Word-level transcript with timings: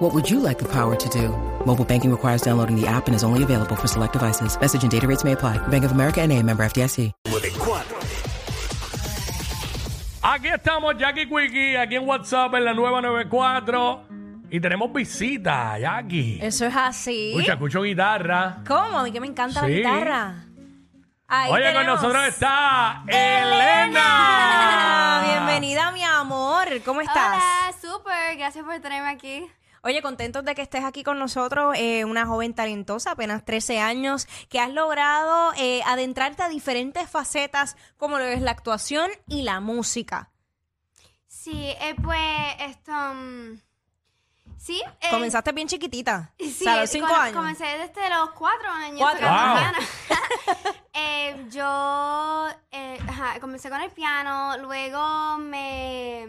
What 0.00 0.14
would 0.14 0.30
you 0.30 0.40
like 0.40 0.58
the 0.58 0.68
power 0.68 0.96
to 0.96 1.08
do? 1.10 1.28
Mobile 1.66 1.84
banking 1.84 2.10
requires 2.10 2.40
downloading 2.42 2.74
the 2.80 2.86
app 2.86 3.06
and 3.06 3.14
is 3.14 3.22
only 3.22 3.42
available 3.42 3.76
for 3.76 3.86
select 3.86 4.14
devices. 4.14 4.58
Message 4.58 4.82
and 4.82 4.90
data 4.90 5.06
rates 5.06 5.24
may 5.24 5.32
apply. 5.32 5.58
Bank 5.68 5.84
of 5.84 5.92
America 5.92 6.20
and 6.22 6.32
a 6.32 6.42
member 6.42 6.64
FDIC. 6.64 7.12
94. 7.28 7.82
Aquí 10.22 10.48
estamos, 10.48 10.96
Jackie 10.98 11.26
Quickie, 11.26 11.76
aquí 11.76 11.96
en 11.96 12.06
WhatsApp 12.06 12.54
en 12.54 12.64
la 12.64 12.72
nueva 12.74 13.00
94. 13.02 14.04
Y 14.50 14.58
tenemos 14.60 14.92
visita, 14.92 15.78
Jackie. 15.78 16.38
Eso 16.42 16.66
es 16.66 16.74
así. 16.76 17.30
Escucha, 17.32 17.52
escucho 17.54 17.82
guitarra. 17.82 18.58
¿Cómo? 18.66 18.98
A 18.98 19.02
mí 19.02 19.12
que 19.12 19.20
me 19.20 19.26
encanta 19.26 19.60
Sí. 19.60 19.66
la 19.66 19.68
guitarra. 19.76 20.34
Ahí 21.28 21.52
Oye, 21.52 21.62
con 21.64 21.72
tenemos. 21.74 22.02
nosotros 22.02 22.26
está 22.26 23.02
Elena. 23.06 23.84
Elena. 23.84 25.22
Bienvenida, 25.26 25.92
mi 25.92 26.02
amor. 26.02 26.66
¿Cómo 26.84 27.00
estás? 27.02 27.36
Hola, 27.36 27.72
súper, 27.80 28.36
gracias 28.36 28.64
por 28.64 28.78
tenerme 28.80 29.10
aquí. 29.10 29.46
Oye, 29.82 30.02
contentos 30.02 30.44
de 30.44 30.54
que 30.54 30.62
estés 30.62 30.84
aquí 30.84 31.02
con 31.02 31.18
nosotros, 31.18 31.74
eh, 31.78 32.04
una 32.04 32.26
joven 32.26 32.54
talentosa, 32.54 33.12
apenas 33.12 33.44
13 33.44 33.80
años, 33.80 34.26
que 34.50 34.60
has 34.60 34.70
logrado 34.70 35.52
eh, 35.56 35.80
adentrarte 35.86 36.42
a 36.42 36.48
diferentes 36.50 37.08
facetas 37.08 37.76
como 37.96 38.18
lo 38.18 38.24
es 38.24 38.42
la 38.42 38.50
actuación 38.50 39.10
y 39.26 39.42
la 39.42 39.60
música. 39.60 40.30
Sí, 41.26 41.54
eh, 41.80 41.94
pues 42.02 42.20
esto. 42.60 42.92
mm, 42.92 43.58
sí. 44.58 44.82
eh, 45.00 45.08
Comenzaste 45.10 45.52
bien 45.52 45.68
chiquitita, 45.68 46.34
Sí, 46.38 46.46
o 46.60 46.64
sea, 46.64 46.72
a 46.74 46.80
los 46.82 46.90
5 46.90 47.06
com- 47.08 47.16
años. 47.16 47.36
Comencé 47.36 47.64
desde 47.64 48.10
los 48.10 48.30
cuatro 48.32 48.68
años. 48.70 48.98
Cuatro. 49.00 49.26
Wow. 49.28 50.74
Eh, 50.92 51.46
yo 51.50 52.48
eh, 52.72 52.98
ajá, 53.08 53.38
comencé 53.40 53.70
con 53.70 53.80
el 53.80 53.90
piano, 53.92 54.56
luego 54.58 55.38
me 55.38 56.26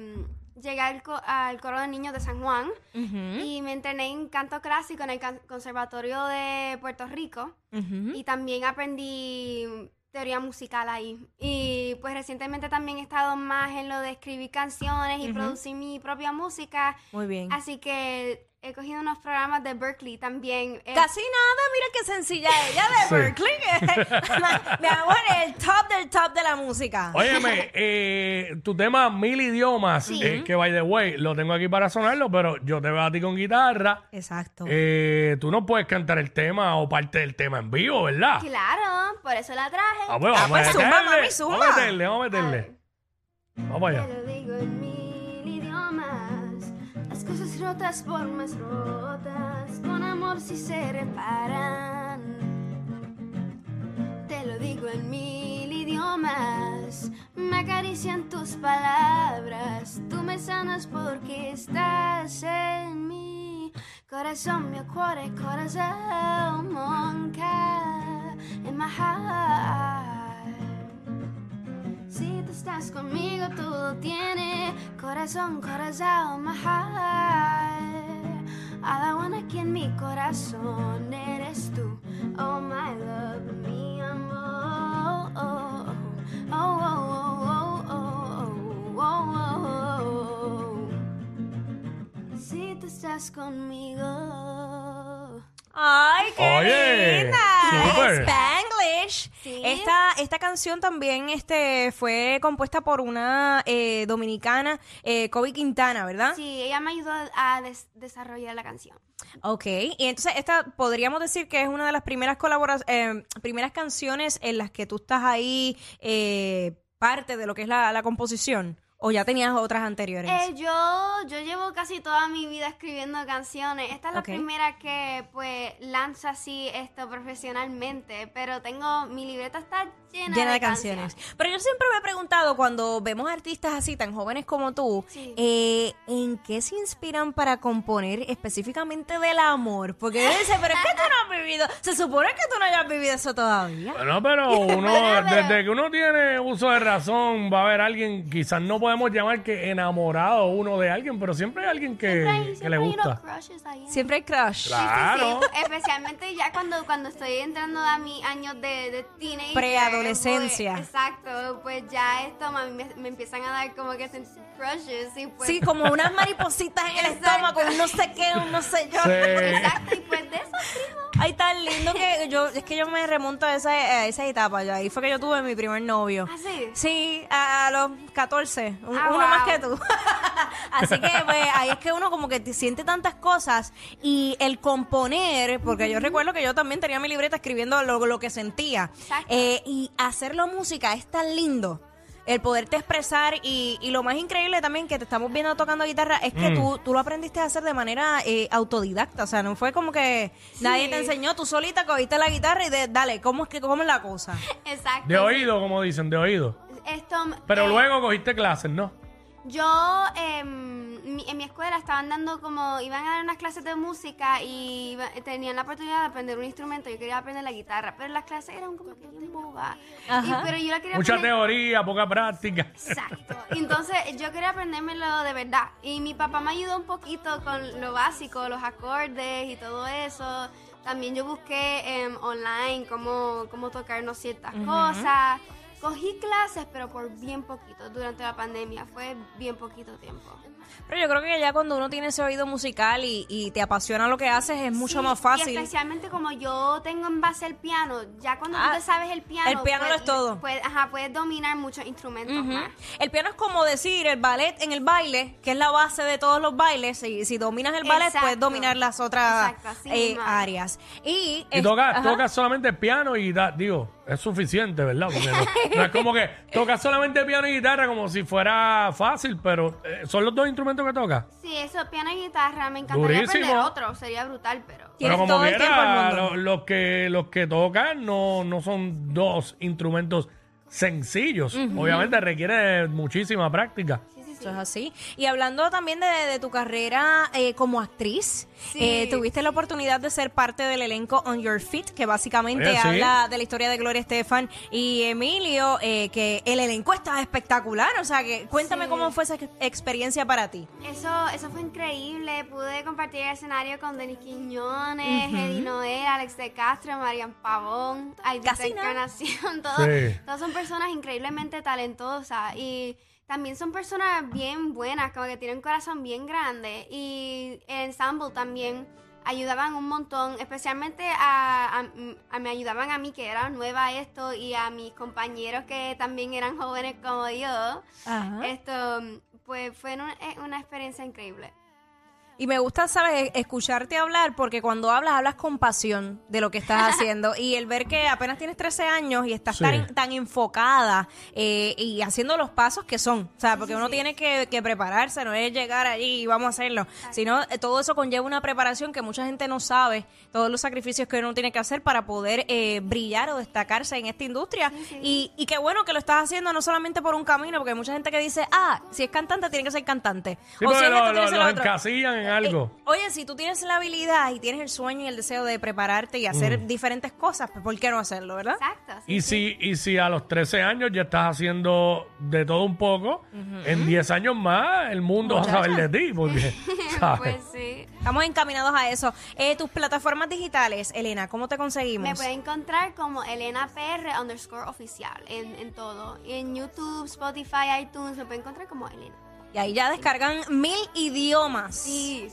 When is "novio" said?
175.82-176.28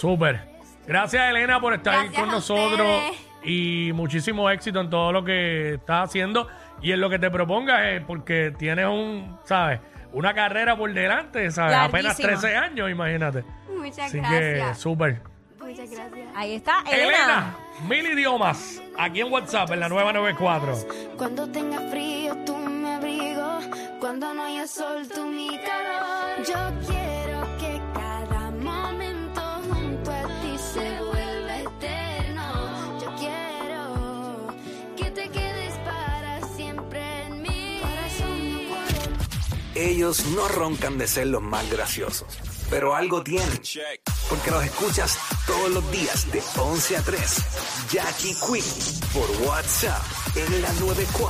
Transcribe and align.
Súper. 0.00 0.40
Gracias, 0.86 1.28
Elena, 1.30 1.60
por 1.60 1.74
estar 1.74 1.94
Gracias 1.94 2.14
con 2.20 2.28
a 2.30 2.32
nosotros. 2.32 3.02
ustedes. 3.02 3.28
Y 3.44 3.92
muchísimo 3.94 4.48
éxito 4.50 4.80
en 4.80 4.90
todo 4.90 5.12
lo 5.12 5.24
que 5.24 5.74
estás 5.74 6.08
haciendo 6.08 6.48
y 6.82 6.92
en 6.92 7.00
lo 7.00 7.08
que 7.10 7.18
te 7.18 7.30
propongas, 7.30 7.80
eh, 7.84 8.02
porque 8.06 8.52
tienes 8.58 8.86
un, 8.86 9.38
¿sabes? 9.44 9.80
Una 10.12 10.32
carrera 10.34 10.76
por 10.76 10.92
delante, 10.92 11.50
¿sabes? 11.50 11.76
Apenas 11.76 12.18
Larguísima. 12.18 12.40
13 12.40 12.56
años, 12.56 12.90
imagínate. 12.90 13.44
Muchas 13.76 14.06
Así 14.06 14.20
que, 14.20 14.26
gracias. 14.54 14.78
súper. 14.78 15.20
Muchas 15.60 15.90
gracias. 15.90 16.28
Ahí 16.34 16.54
está, 16.54 16.82
Elena. 16.90 17.06
Elena, 17.08 17.56
mil 17.88 18.06
idiomas, 18.06 18.80
aquí 18.98 19.20
en 19.20 19.30
WhatsApp, 19.30 19.70
en 19.72 19.80
la 19.80 19.88
nueva 19.90 20.12
94. 20.14 20.74
Cuando 21.16 21.46
tenga 21.48 21.78
frío, 21.90 22.34
tú 22.46 22.56
me 22.56 22.94
abrigo. 22.94 23.60
Cuando 24.00 24.32
no 24.32 24.44
haya 24.44 24.66
sol, 24.66 25.06
tú 25.14 25.26
mi 25.26 25.48
calor. 25.58 26.17
Yo 26.46 26.54
quiero 26.86 27.58
que 27.58 27.82
cada 27.94 28.50
momento 28.52 29.40
junto 29.68 30.10
a 30.12 30.22
ti 30.40 30.56
se 30.72 31.00
vuelva 31.02 31.58
eterno. 31.58 33.00
Yo 33.00 33.14
quiero 33.16 34.46
que 34.96 35.10
te 35.10 35.28
quedes 35.30 35.74
para 35.84 36.40
siempre 36.54 37.24
en 37.26 37.42
mi 37.42 37.80
corazón. 37.80 39.18
Ellos 39.74 40.24
no 40.26 40.46
roncan 40.48 40.96
de 40.96 41.08
ser 41.08 41.26
los 41.26 41.42
más 41.42 41.68
graciosos, 41.70 42.38
pero 42.70 42.94
algo 42.94 43.22
tienen. 43.24 43.60
Porque 44.28 44.50
los 44.52 44.64
escuchas 44.64 45.18
todos 45.44 45.70
los 45.70 45.90
días 45.90 46.30
de 46.30 46.40
11 46.56 46.96
a 46.98 47.02
3. 47.02 47.36
Jackie 47.90 48.34
Quinn 48.34 48.64
por 49.12 49.48
WhatsApp 49.48 50.02
en 50.36 50.62
la 50.62 50.72
94. 50.74 51.26